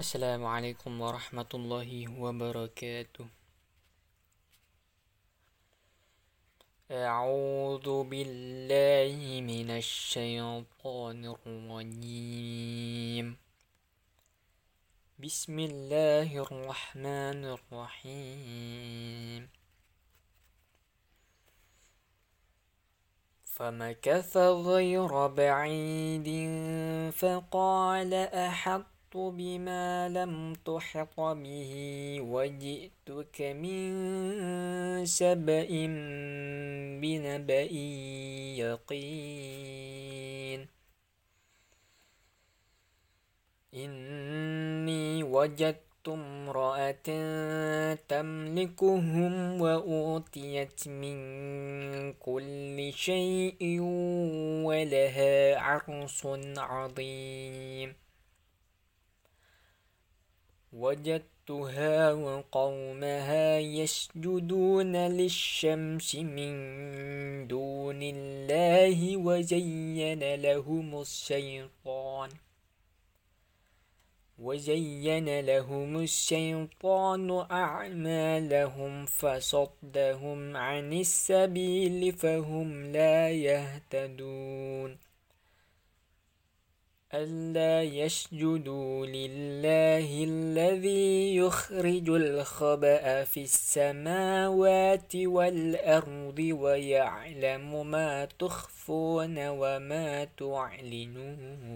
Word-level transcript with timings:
السلام 0.00 0.44
عليكم 0.44 1.00
ورحمة 1.00 1.46
الله 1.54 2.20
وبركاته. 2.20 3.26
أعوذ 6.90 7.88
بالله 8.08 9.40
من 9.44 9.70
الشيطان 9.70 11.20
الرجيم. 11.36 13.36
بسم 15.18 15.58
الله 15.58 16.28
الرحمن 16.40 17.40
الرحيم. 17.56 19.48
فمكث 23.44 24.36
غير 24.36 25.26
بعيد 25.26 26.28
فقال 27.12 28.14
أحط 28.48 28.91
بما 29.16 30.08
لم 30.08 30.52
تحط 30.52 31.20
به 31.20 31.72
وجئتك 32.20 33.42
من 33.42 33.90
سبأ 35.04 35.66
بنبأ 37.00 37.68
يقين. 38.62 39.62
إني 43.74 45.22
وجدت 45.22 46.08
امرأة 46.08 47.08
تملكهم 47.94 49.60
وأوتيت 49.60 50.88
من 50.88 51.16
كل 52.12 52.92
شيء 52.92 53.80
ولها 54.64 55.58
عرش 55.58 56.26
عظيم. 56.56 57.94
وجدتها 60.72 62.12
وقومها 62.12 63.58
يسجدون 63.58 64.96
للشمس 64.96 66.14
من 66.14 66.52
دون 67.46 68.02
الله 68.02 69.16
وزين 69.16 70.34
لهم 70.34 71.00
الشيطان. 71.00 72.30
وزين 74.38 75.40
لهم 75.40 75.96
الشيطان 76.00 77.46
أعمالهم 77.50 79.06
فصدهم 79.06 80.56
عن 80.56 80.92
السبيل 80.92 82.12
فهم 82.12 82.92
لا 82.92 83.30
يهتدون. 83.30 85.11
ألا 87.14 87.82
يسجدوا 87.82 89.06
لله 89.06 90.24
الذي 90.24 91.36
يخرج 91.36 92.10
الخبأ 92.10 93.24
في 93.24 93.42
السماوات 93.42 95.16
والأرض 95.16 96.38
ويعلم 96.38 97.86
ما 97.86 98.24
تخفون 98.24 99.48
وما 99.48 100.24
تعلنون. 100.24 101.72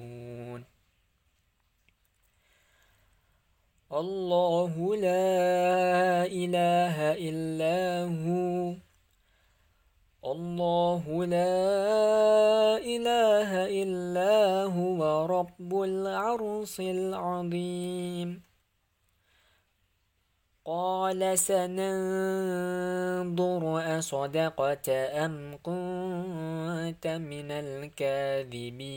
الله 3.93 4.97
لا 4.97 6.27
إله 6.27 7.13
إلا 7.13 8.05
هو. 8.05 8.86
الله 10.27 11.25
لا 11.25 12.83
إله 12.83 13.51
إلا 13.83 14.65
هو 14.67 15.27
رب 15.27 15.83
العرش 15.83 16.81
العظيم. 16.81 18.43
قال 20.67 21.39
سننظر 21.39 22.43
أصدقت 23.99 24.89
أم 25.15 25.59
كنت 25.63 27.07
من 27.07 27.51
الكاذبين. 27.51 28.97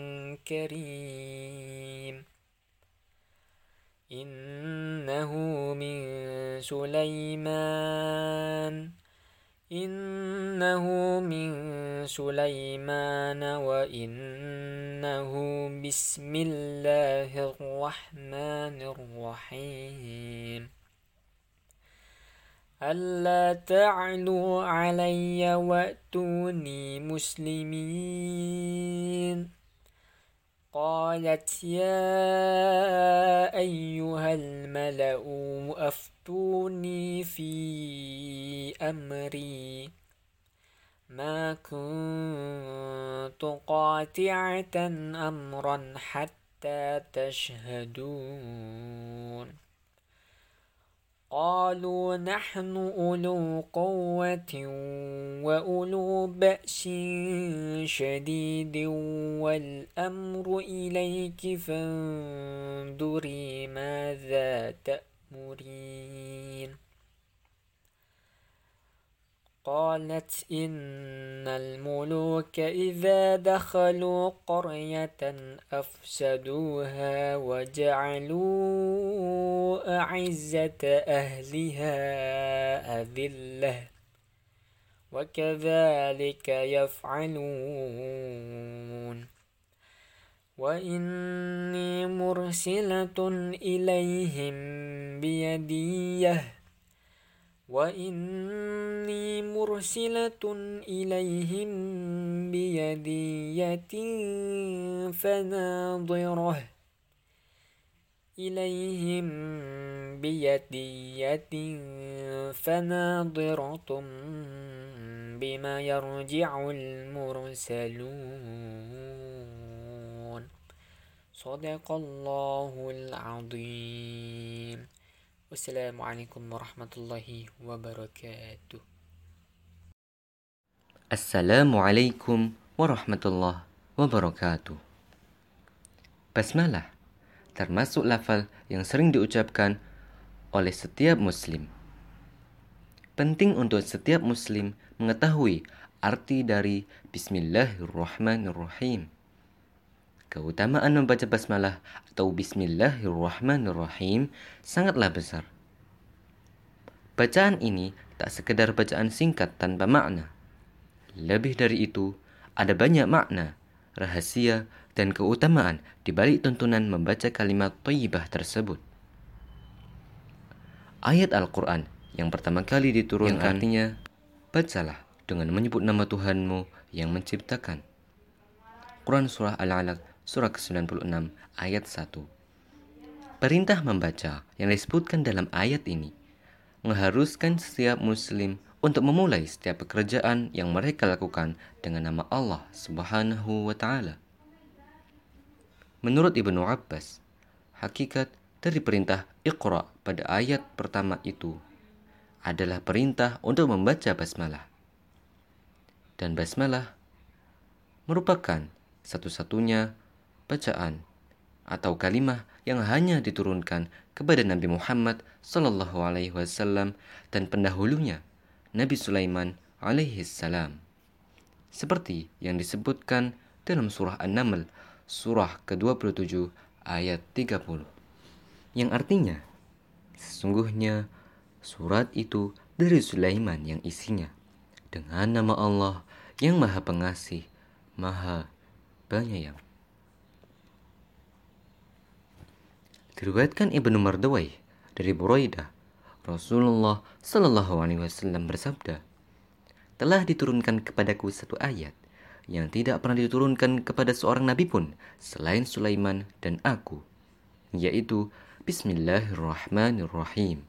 كريم 0.47 2.25
إنه 4.11 5.31
من 5.73 6.01
سليمان. 6.61 8.11
إنه 9.71 10.85
من 11.19 11.51
سليمان 12.07 13.43
وإنه 13.43 15.31
بسم 15.87 16.35
الله 16.35 17.31
الرحمن 17.49 18.81
الرحيم. 18.81 20.69
ألا 22.83 23.53
تعلوا 23.53 24.63
علي 24.63 25.55
وأتوني 25.55 26.99
مسلمين. 26.99 28.21
قالت 30.73 31.63
يا 31.63 31.91
أيها 33.57 34.33
الملأ 34.33 35.23
أفتوني 35.87 37.23
في 37.23 38.73
أمري. 38.81 39.91
ما 41.09 41.53
كنت 41.53 43.45
قاطعة 43.67 44.77
أمرا 45.15 45.93
حتى 45.97 47.01
تشهدون. 47.13 48.91
قالوا 51.31 52.17
نحن 52.17 52.77
أولو 52.77 53.63
قوة 53.73 54.53
وأولو 55.43 56.27
بأس 56.27 56.89
شديد 57.85 58.77
والأمر 59.39 60.59
إليك 60.59 61.57
فانظري 61.57 63.27
ماذا 63.67 64.71
تأمرين؟ 64.85 66.75
قالت 69.63 70.45
إن 70.51 71.47
الملوك 71.47 72.59
إذا 72.59 73.35
دخلوا 73.35 74.31
قرية 74.47 75.35
أفسدوها 75.73 77.35
وجعلوا 77.35 78.41
أعزة 79.99 80.83
أهلها 81.07 81.91
أذلة 83.01 83.87
وكذلك 85.11 86.49
يفعلون. 86.49 88.11
وإني 90.57 92.07
مرسلة 92.07 93.27
إليهم 93.61 94.53
بيديه 95.21 96.60
وإني 97.71 99.41
مرسلة 99.41 100.43
إليهم 100.87 101.71
بيدية 102.51 103.93
فناظرة 105.11 106.63
إليهم 108.39 109.27
بيدية 110.21 111.49
فناظرة 112.51 114.03
بما 115.39 115.81
يرجع 115.81 116.69
المرسلون 116.69 118.01
صدق 121.33 121.91
الله 121.91 122.91
العظيم 122.95 124.87
Wassalamualaikum 125.51 126.47
warahmatullahi 126.47 127.51
wabarakatuh. 127.59 128.79
Assalamualaikum 131.11 132.55
warahmatullahi 132.79 133.59
wabarakatuh. 133.99 134.79
Basmalah 136.31 136.87
termasuk 137.51 138.07
lafal 138.07 138.47
yang 138.71 138.87
sering 138.87 139.11
diucapkan 139.11 139.75
oleh 140.55 140.71
setiap 140.71 141.19
muslim. 141.19 141.67
Penting 143.19 143.59
untuk 143.59 143.83
setiap 143.83 144.23
muslim 144.23 144.79
mengetahui 145.03 145.67
arti 145.99 146.47
dari 146.47 146.87
Bismillahirrahmanirrahim. 147.11 149.11
Keutamaan 150.31 150.95
membaca 150.95 151.27
basmalah 151.27 151.83
atau 152.07 152.31
Bismillahirrahmanirrahim 152.31 154.31
sangatlah 154.63 155.11
besar. 155.11 155.43
Bacaan 157.19 157.59
ini 157.59 157.91
tak 158.15 158.31
sekedar 158.31 158.71
bacaan 158.71 159.11
singkat 159.11 159.59
tanpa 159.59 159.91
makna. 159.91 160.31
Lebih 161.19 161.59
dari 161.59 161.83
itu, 161.83 162.15
ada 162.55 162.71
banyak 162.71 163.11
makna, 163.11 163.59
rahasia, 163.99 164.71
dan 164.95 165.11
keutamaan 165.11 165.83
di 166.07 166.15
balik 166.15 166.47
tuntunan 166.47 166.87
membaca 166.87 167.27
kalimat 167.27 167.75
thayyibah 167.83 168.31
tersebut. 168.31 168.79
Ayat 171.03 171.35
Al-Quran 171.35 171.91
yang 172.15 172.31
pertama 172.31 172.63
kali 172.63 172.95
diturunkan 172.95 173.35
yang 173.35 173.59
artinya, 173.59 173.99
bacalah 174.55 175.03
dengan 175.27 175.51
menyebut 175.51 175.83
nama 175.83 176.07
Tuhanmu 176.07 176.71
yang 176.95 177.11
menciptakan. 177.11 177.83
Quran 179.03 179.27
Surah 179.27 179.59
Al-Alaq 179.59 180.10
Surah 180.21 180.53
ke-96 180.53 181.33
ayat 181.57 181.85
1 181.89 183.41
Perintah 183.41 183.81
membaca 183.81 184.45
yang 184.61 184.69
disebutkan 184.69 185.25
dalam 185.25 185.49
ayat 185.49 185.81
ini 185.89 186.13
mengharuskan 186.85 187.57
setiap 187.57 187.97
muslim 187.97 188.61
untuk 188.85 189.01
memulai 189.01 189.49
setiap 189.49 189.81
pekerjaan 189.81 190.53
yang 190.53 190.69
mereka 190.69 191.09
lakukan 191.09 191.57
dengan 191.81 192.05
nama 192.05 192.29
Allah 192.29 192.61
Subhanahu 192.69 193.65
wa 193.65 193.73
taala. 193.73 194.21
Menurut 196.05 196.37
Ibnu 196.37 196.65
Abbas, 196.69 197.17
hakikat 197.81 198.29
dari 198.61 198.77
perintah 198.77 199.25
Iqra 199.41 199.89
pada 200.05 200.21
ayat 200.29 200.61
pertama 200.77 201.17
itu 201.25 201.57
adalah 202.45 202.77
perintah 202.81 203.41
untuk 203.41 203.69
membaca 203.69 204.13
basmalah. 204.13 204.69
Dan 206.17 206.37
basmalah 206.37 206.93
merupakan 208.05 208.69
satu-satunya 209.01 209.97
bacaan 210.51 211.07
atau 211.63 211.95
kalimah 211.95 212.43
yang 212.67 212.83
hanya 212.83 213.23
diturunkan 213.23 213.87
kepada 214.11 214.43
Nabi 214.43 214.67
Muhammad 214.67 215.23
Sallallahu 215.39 216.03
Alaihi 216.03 216.35
Wasallam 216.35 216.99
dan 217.31 217.47
pendahulunya 217.47 218.19
Nabi 218.75 218.99
Sulaiman 218.99 219.55
alaihi 219.79 220.27
salam. 220.27 220.83
Seperti 221.71 222.27
yang 222.43 222.59
disebutkan 222.59 223.39
dalam 223.63 223.87
surah 223.87 224.19
An-Naml 224.19 224.67
surah 225.07 225.63
ke-27 225.63 226.51
ayat 226.83 227.23
30. 227.33 227.87
Yang 228.75 228.89
artinya, 228.91 229.37
sesungguhnya 230.19 231.07
surat 231.63 232.11
itu 232.11 232.51
dari 232.75 232.99
Sulaiman 232.99 233.63
yang 233.63 233.79
isinya 233.87 234.27
dengan 234.91 235.31
nama 235.31 235.55
Allah 235.55 235.95
yang 236.43 236.59
Maha 236.59 236.83
Pengasih, 236.83 237.47
Maha 237.95 238.47
Penyayang. 239.07 239.70
Diriwayatkan 243.21 243.69
Ibnu 243.69 244.01
Mardawai 244.01 244.49
dari 244.97 245.13
Buraidah 245.13 245.69
Rasulullah 246.25 247.05
Shallallahu 247.21 247.77
Alaihi 247.77 248.01
Wasallam 248.01 248.49
bersabda, 248.49 248.97
telah 250.01 250.25
diturunkan 250.25 250.81
kepadaku 250.81 251.29
satu 251.29 251.53
ayat 251.61 251.93
yang 252.49 252.73
tidak 252.73 253.05
pernah 253.05 253.21
diturunkan 253.21 253.85
kepada 253.85 254.17
seorang 254.17 254.49
nabi 254.49 254.65
pun 254.65 254.97
selain 255.21 255.69
Sulaiman 255.69 256.25
dan 256.41 256.57
aku, 256.65 257.05
yaitu 257.77 258.33
Bismillahirrahmanirrahim. 258.65 260.65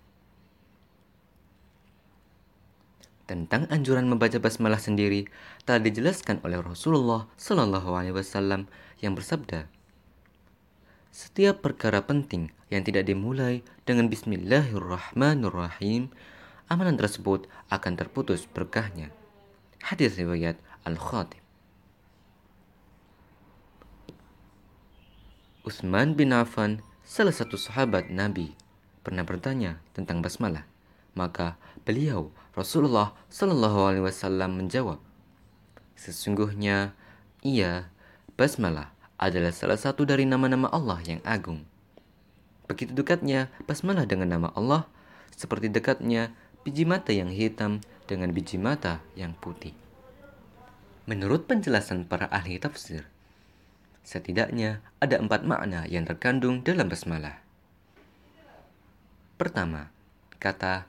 Tentang 3.24 3.64
anjuran 3.72 4.12
membaca 4.12 4.36
basmalah 4.36 4.76
sendiri 4.76 5.24
telah 5.64 5.80
dijelaskan 5.80 6.44
oleh 6.44 6.60
Rasulullah 6.60 7.32
Shallallahu 7.40 7.96
Alaihi 7.96 8.12
Wasallam 8.12 8.68
yang 9.00 9.16
bersabda, 9.16 9.72
setiap 11.12 11.60
perkara 11.60 12.00
penting 12.00 12.48
yang 12.72 12.88
tidak 12.88 13.04
dimulai 13.04 13.60
dengan 13.84 14.08
bismillahirrahmanirrahim, 14.08 16.08
amalan 16.72 16.96
tersebut 16.96 17.44
akan 17.68 18.00
terputus 18.00 18.48
berkahnya. 18.48 19.12
Hadis 19.84 20.16
riwayat 20.16 20.56
Al-Khatib. 20.88 21.44
Utsman 25.68 26.16
bin 26.16 26.32
Affan, 26.32 26.80
salah 27.04 27.36
satu 27.36 27.60
sahabat 27.60 28.08
Nabi, 28.08 28.56
pernah 29.04 29.22
bertanya 29.22 29.84
tentang 29.92 30.24
basmalah. 30.24 30.64
Maka 31.12 31.60
beliau 31.84 32.32
Rasulullah 32.56 33.12
Shallallahu 33.28 33.84
alaihi 33.84 34.08
wasallam 34.08 34.64
menjawab, 34.64 34.96
"Sesungguhnya 35.92 36.96
ia 37.44 37.92
basmalah 38.34 38.90
adalah 39.22 39.54
salah 39.54 39.78
satu 39.78 40.02
dari 40.02 40.26
nama-nama 40.26 40.66
Allah 40.74 40.98
yang 41.06 41.22
agung. 41.22 41.62
Begitu 42.66 42.90
dekatnya 42.96 43.52
basmalah 43.68 44.06
dengan 44.08 44.34
nama 44.34 44.48
Allah, 44.58 44.88
seperti 45.34 45.70
dekatnya 45.70 46.34
biji 46.66 46.82
mata 46.82 47.14
yang 47.14 47.30
hitam 47.30 47.78
dengan 48.10 48.34
biji 48.34 48.58
mata 48.58 49.02
yang 49.14 49.34
putih. 49.38 49.74
Menurut 51.06 51.50
penjelasan 51.50 52.06
para 52.06 52.30
ahli 52.30 52.58
tafsir, 52.62 53.06
setidaknya 54.06 54.82
ada 55.02 55.18
empat 55.18 55.42
makna 55.42 55.86
yang 55.86 56.06
terkandung 56.06 56.62
dalam 56.62 56.86
basmalah. 56.86 57.42
Pertama, 59.38 59.90
kata 60.38 60.86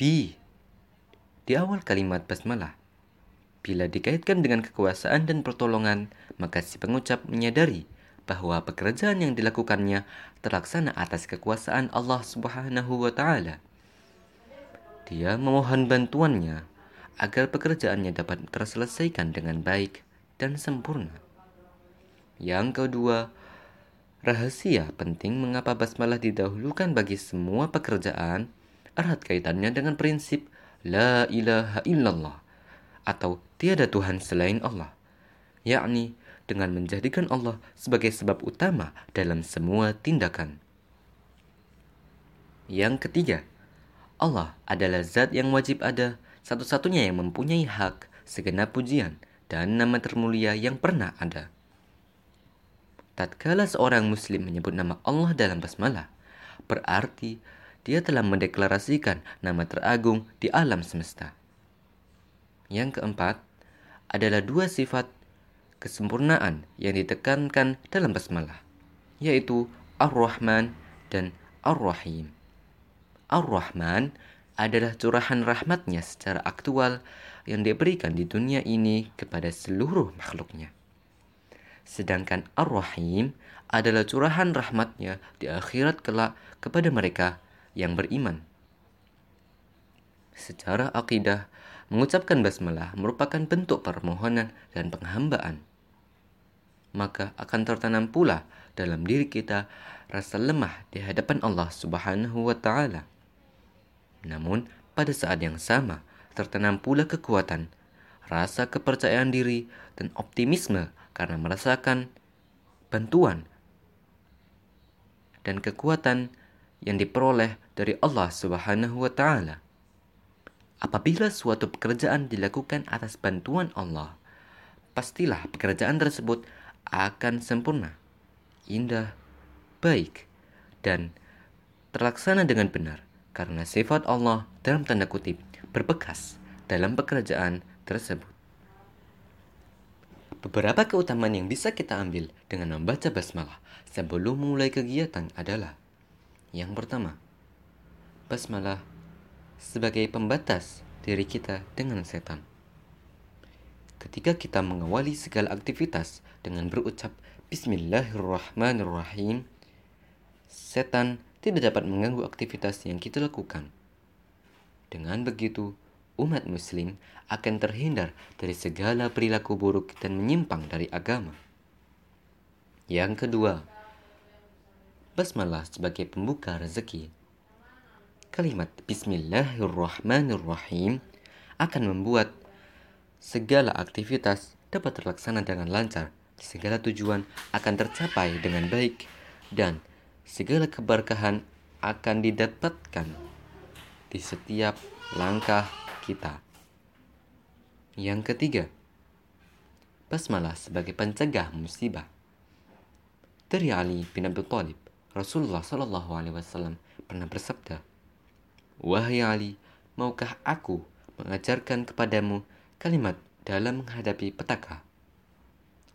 bi 0.00 0.36
di 1.44 1.52
awal 1.58 1.84
kalimat 1.84 2.24
basmalah 2.24 2.81
Bila 3.62 3.86
dikaitkan 3.86 4.42
dengan 4.42 4.58
kekuasaan 4.66 5.30
dan 5.30 5.46
pertolongan, 5.46 6.10
maka 6.34 6.58
si 6.58 6.82
pengucap 6.82 7.22
menyadari 7.30 7.86
bahwa 8.26 8.58
pekerjaan 8.66 9.22
yang 9.22 9.38
dilakukannya 9.38 10.02
terlaksana 10.42 10.90
atas 10.98 11.30
kekuasaan 11.30 11.86
Allah 11.94 12.26
Subhanahu 12.26 13.06
wa 13.06 13.14
taala. 13.14 13.62
Dia 15.06 15.38
memohon 15.38 15.86
bantuannya 15.86 16.66
agar 17.22 17.54
pekerjaannya 17.54 18.10
dapat 18.10 18.50
terselesaikan 18.50 19.30
dengan 19.30 19.62
baik 19.62 20.02
dan 20.42 20.58
sempurna. 20.58 21.14
Yang 22.42 22.82
kedua, 22.82 23.30
rahasia 24.26 24.90
penting 24.98 25.38
mengapa 25.38 25.78
basmalah 25.78 26.18
didahulukan 26.18 26.90
bagi 26.98 27.14
semua 27.14 27.70
pekerjaan 27.70 28.50
erat 28.98 29.22
kaitannya 29.22 29.70
dengan 29.70 29.94
prinsip 29.94 30.50
la 30.82 31.30
ilaha 31.30 31.78
illallah 31.86 32.41
atau 33.02 33.42
tiada 33.58 33.86
Tuhan 33.90 34.22
selain 34.22 34.62
Allah, 34.62 34.94
yakni 35.66 36.14
dengan 36.46 36.74
menjadikan 36.74 37.30
Allah 37.30 37.58
sebagai 37.78 38.10
sebab 38.10 38.42
utama 38.42 38.92
dalam 39.16 39.46
semua 39.46 39.94
tindakan. 39.94 40.58
Yang 42.70 43.08
ketiga, 43.08 43.38
Allah 44.22 44.54
adalah 44.70 45.02
zat 45.02 45.34
yang 45.34 45.50
wajib 45.50 45.82
ada, 45.82 46.18
satu-satunya 46.46 47.10
yang 47.10 47.18
mempunyai 47.18 47.66
hak 47.66 48.06
segenap 48.22 48.74
pujian 48.74 49.18
dan 49.50 49.76
nama 49.76 49.98
termulia 49.98 50.54
yang 50.54 50.78
pernah 50.78 51.12
ada. 51.18 51.50
Tatkala 53.12 53.68
seorang 53.68 54.08
muslim 54.08 54.48
menyebut 54.48 54.72
nama 54.72 54.96
Allah 55.04 55.36
dalam 55.36 55.60
basmalah, 55.60 56.08
berarti 56.64 57.36
dia 57.82 58.00
telah 58.00 58.24
mendeklarasikan 58.24 59.20
nama 59.44 59.66
teragung 59.68 60.24
di 60.38 60.48
alam 60.48 60.80
semesta. 60.80 61.36
Yang 62.72 62.96
keempat 62.96 63.36
adalah 64.08 64.40
dua 64.40 64.64
sifat 64.64 65.04
kesempurnaan 65.76 66.64
yang 66.80 66.96
ditekankan 66.96 67.76
dalam 67.92 68.16
basmalah, 68.16 68.64
yaitu 69.20 69.68
Ar-Rahman 70.00 70.72
dan 71.12 71.36
Ar-Rahim. 71.60 72.32
Ar-Rahman 73.28 74.16
adalah 74.56 74.96
curahan 74.96 75.44
rahmatnya 75.44 76.00
secara 76.00 76.40
aktual 76.48 77.04
yang 77.44 77.60
diberikan 77.60 78.16
di 78.16 78.24
dunia 78.24 78.64
ini 78.64 79.12
kepada 79.20 79.52
seluruh 79.52 80.16
makhluknya. 80.16 80.72
Sedangkan 81.84 82.48
Ar-Rahim 82.56 83.36
adalah 83.68 84.08
curahan 84.08 84.56
rahmatnya 84.56 85.20
di 85.36 85.52
akhirat 85.52 86.00
kelak 86.00 86.38
kepada 86.64 86.88
mereka 86.88 87.36
yang 87.76 88.00
beriman. 88.00 88.44
Secara 90.32 90.88
akidah, 90.92 91.52
Mengucapkan 91.92 92.40
basmalah 92.40 92.96
merupakan 92.96 93.44
bentuk 93.44 93.84
permohonan 93.84 94.48
dan 94.72 94.88
penghambaan. 94.88 95.60
Maka 96.96 97.36
akan 97.36 97.60
tertanam 97.68 98.08
pula 98.08 98.48
dalam 98.72 99.04
diri 99.04 99.28
kita 99.28 99.68
rasa 100.08 100.40
lemah 100.40 100.88
di 100.88 101.04
hadapan 101.04 101.44
Allah 101.44 101.68
Subhanahu 101.68 102.48
wa 102.48 102.56
taala. 102.56 103.04
Namun, 104.24 104.72
pada 104.96 105.12
saat 105.12 105.44
yang 105.44 105.60
sama 105.60 106.00
tertanam 106.32 106.80
pula 106.80 107.04
kekuatan, 107.04 107.68
rasa 108.32 108.72
kepercayaan 108.72 109.28
diri 109.28 109.68
dan 110.00 110.08
optimisme 110.16 110.88
karena 111.12 111.36
merasakan 111.36 112.08
bantuan 112.88 113.44
dan 115.44 115.60
kekuatan 115.60 116.32
yang 116.80 116.96
diperoleh 116.96 117.60
dari 117.76 118.00
Allah 118.00 118.32
Subhanahu 118.32 118.96
wa 119.04 119.12
taala. 119.12 119.60
Apabila 120.82 121.30
suatu 121.30 121.70
pekerjaan 121.70 122.26
dilakukan 122.26 122.82
atas 122.90 123.14
bantuan 123.14 123.70
Allah, 123.78 124.18
pastilah 124.98 125.46
pekerjaan 125.54 126.02
tersebut 126.02 126.42
akan 126.90 127.38
sempurna, 127.38 127.94
indah, 128.66 129.14
baik, 129.78 130.26
dan 130.82 131.14
terlaksana 131.94 132.42
dengan 132.42 132.66
benar 132.66 133.06
karena 133.30 133.62
sifat 133.62 134.10
Allah 134.10 134.50
dalam 134.66 134.82
tanda 134.82 135.06
kutip 135.06 135.38
berbekas 135.70 136.42
dalam 136.66 136.98
pekerjaan 136.98 137.62
tersebut. 137.86 138.26
Beberapa 140.42 140.90
keutamaan 140.90 141.38
yang 141.38 141.46
bisa 141.46 141.70
kita 141.70 142.02
ambil 142.02 142.26
dengan 142.50 142.74
membaca 142.82 143.06
basmalah 143.14 143.62
sebelum 143.86 144.42
memulai 144.42 144.74
kegiatan 144.74 145.30
adalah 145.38 145.78
yang 146.50 146.74
pertama, 146.74 147.16
basmalah 148.26 148.82
sebagai 149.62 150.10
pembatas 150.10 150.82
diri 151.06 151.22
kita 151.22 151.62
dengan 151.78 152.02
setan. 152.02 152.42
Ketika 154.02 154.34
kita 154.34 154.58
mengawali 154.58 155.14
segala 155.14 155.54
aktivitas 155.54 156.26
dengan 156.42 156.66
berucap 156.66 157.14
Bismillahirrahmanirrahim, 157.54 159.46
setan 160.50 161.22
tidak 161.38 161.70
dapat 161.70 161.86
mengganggu 161.86 162.26
aktivitas 162.26 162.82
yang 162.90 162.98
kita 162.98 163.22
lakukan. 163.22 163.70
Dengan 164.90 165.22
begitu, 165.22 165.78
umat 166.18 166.50
Muslim 166.50 166.98
akan 167.30 167.62
terhindar 167.62 168.10
dari 168.42 168.58
segala 168.58 169.14
perilaku 169.14 169.54
buruk 169.54 169.94
dan 170.02 170.18
menyimpang 170.18 170.66
dari 170.66 170.90
agama. 170.90 171.38
Yang 172.90 173.24
kedua, 173.24 173.62
basmalah 175.14 175.62
sebagai 175.70 176.10
pembuka 176.10 176.58
rezeki. 176.58 177.21
Kalimat 178.32 178.72
Bismillahirrahmanirrahim 178.88 181.04
akan 181.60 181.82
membuat 181.84 182.32
segala 183.20 183.68
aktivitas 183.76 184.56
dapat 184.72 184.96
terlaksana 184.96 185.44
dengan 185.44 185.68
lancar, 185.68 186.08
segala 186.40 186.80
tujuan 186.80 187.28
akan 187.52 187.74
tercapai 187.76 188.40
dengan 188.40 188.72
baik, 188.72 189.04
dan 189.52 189.84
segala 190.24 190.64
keberkahan 190.64 191.44
akan 191.84 192.16
didapatkan 192.24 193.04
di 194.08 194.16
setiap 194.16 194.80
langkah 195.12 195.68
kita. 196.00 196.40
Yang 198.00 198.32
ketiga, 198.32 198.64
basmalah 200.08 200.56
sebagai 200.56 200.96
pencegah 200.96 201.52
musibah. 201.52 202.08
Dari 203.52 203.68
Ali 203.68 204.08
bin 204.08 204.24
Abi 204.24 204.40
Thalib, 204.40 204.80
Rasulullah 205.12 205.60
Shallallahu 205.60 206.16
Alaihi 206.16 206.32
Wasallam 206.32 206.80
pernah 207.04 207.28
bersabda, 207.28 207.91
Wahai 208.82 209.22
Ali, 209.22 209.54
maukah 209.94 210.34
aku 210.42 210.82
mengajarkan 211.22 211.86
kepadamu 211.86 212.42
kalimat 212.82 213.14
dalam 213.46 213.86
menghadapi 213.86 214.34
petaka? 214.34 214.82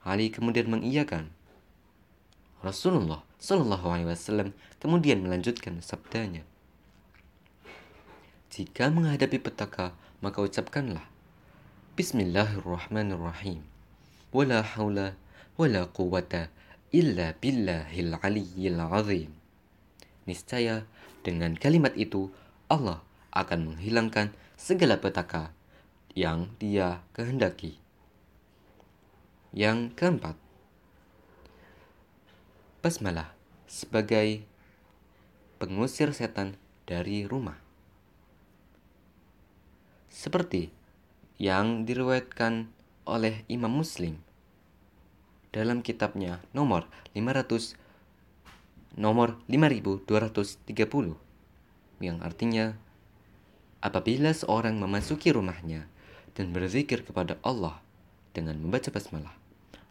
Ali 0.08 0.32
kemudian 0.32 0.72
mengiyakan. 0.72 1.28
Rasulullah 2.64 3.28
Shallallahu 3.44 3.92
Alaihi 3.92 4.10
Wasallam 4.10 4.56
kemudian 4.80 5.20
melanjutkan 5.20 5.84
sabdanya, 5.84 6.48
jika 8.48 8.90
menghadapi 8.90 9.38
petaka, 9.38 9.94
maka 10.24 10.42
ucapkanlah 10.42 11.04
Bismillahirrahmanirrahim. 11.94 13.62
Wala 14.32 14.64
haula 14.64 15.14
wala 15.60 15.86
quwata 15.92 16.50
illa 16.90 17.38
billahil 17.38 18.18
aliyyil 18.18 18.82
azim. 18.82 19.30
Niscaya 20.26 20.90
dengan 21.22 21.54
kalimat 21.54 21.94
itu 22.00 22.34
Allah 22.68 23.00
akan 23.32 23.72
menghilangkan 23.72 24.36
segala 24.60 25.00
petaka 25.00 25.56
yang 26.12 26.52
dia 26.60 27.00
kehendaki. 27.16 27.80
Yang 29.56 29.96
keempat, 29.96 30.36
basmalah 32.84 33.32
sebagai 33.72 34.44
pengusir 35.64 36.12
setan 36.12 36.60
dari 36.84 37.24
rumah. 37.24 37.56
Seperti 40.12 40.68
yang 41.40 41.88
diriwayatkan 41.88 42.68
oleh 43.08 43.48
Imam 43.48 43.72
Muslim 43.72 44.20
dalam 45.56 45.80
kitabnya 45.80 46.44
nomor 46.52 46.90
500 47.16 47.80
nomor 48.98 49.40
5230 49.48 51.27
yang 52.04 52.22
artinya 52.22 52.78
apabila 53.82 54.34
seorang 54.34 54.78
memasuki 54.78 55.34
rumahnya 55.34 55.90
dan 56.38 56.54
berzikir 56.54 57.02
kepada 57.02 57.38
Allah 57.42 57.82
dengan 58.34 58.58
membaca 58.62 58.90
basmalah 58.94 59.34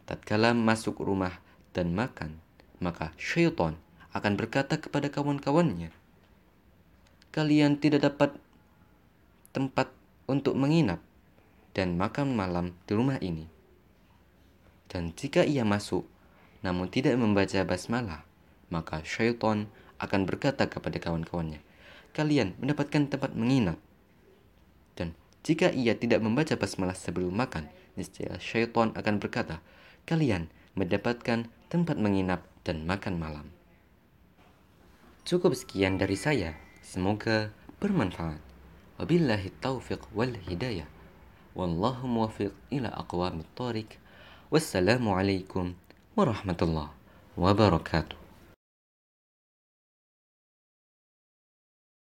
tatkala 0.07 0.55
masuk 0.55 1.03
rumah 1.03 1.39
dan 1.75 1.93
makan 1.93 2.39
maka 2.79 3.11
syaitan 3.19 3.75
akan 4.15 4.33
berkata 4.39 4.79
kepada 4.79 5.11
kawan-kawannya 5.11 5.91
kalian 7.37 7.77
tidak 7.77 8.09
dapat 8.13 8.33
tempat 9.53 9.93
untuk 10.25 10.57
menginap 10.57 11.01
dan 11.77 12.01
makan 12.01 12.33
malam 12.33 12.73
di 12.89 12.93
rumah 12.97 13.21
ini. 13.21 13.45
Dan 14.89 15.13
jika 15.13 15.45
ia 15.45 15.61
masuk, 15.61 16.09
namun 16.65 16.89
tidak 16.89 17.21
membaca 17.21 17.61
basmalah, 17.69 18.25
maka 18.73 19.05
syaitan 19.05 19.69
akan 20.01 20.25
berkata 20.25 20.65
kepada 20.73 20.97
kawan-kawannya, 20.97 21.61
kalian 22.17 22.57
mendapatkan 22.57 23.13
tempat 23.13 23.37
menginap. 23.37 23.77
Dan 24.97 25.13
jika 25.45 25.69
ia 25.69 25.93
tidak 25.93 26.25
membaca 26.25 26.57
basmalah 26.57 26.97
sebelum 26.97 27.37
makan, 27.37 27.69
niscaya 27.93 28.41
syaitan 28.41 28.97
akan 28.97 29.21
berkata, 29.21 29.61
kalian 30.09 30.49
mendapatkan 30.73 31.53
tempat 31.69 32.01
menginap 32.01 32.49
dan 32.65 32.89
makan 32.89 33.21
malam. 33.21 33.47
Cukup 35.29 35.53
sekian 35.53 36.01
dari 36.01 36.17
saya. 36.17 36.57
Semoga 36.81 37.51
bermanfaat. 37.83 38.39
Wabillahi 38.97 39.53
taufiq 39.61 40.01
wal 40.17 40.39
hidayah. 40.49 40.87
Wallahu 41.53 42.07
muwafiq 42.07 42.55
ila 42.73 42.95
aqwamit 42.95 43.51
tariq. 43.59 43.99
Wassalamualaikum 44.49 45.75
warahmatullahi 46.15 46.95
wabarakatuh. 47.35 48.26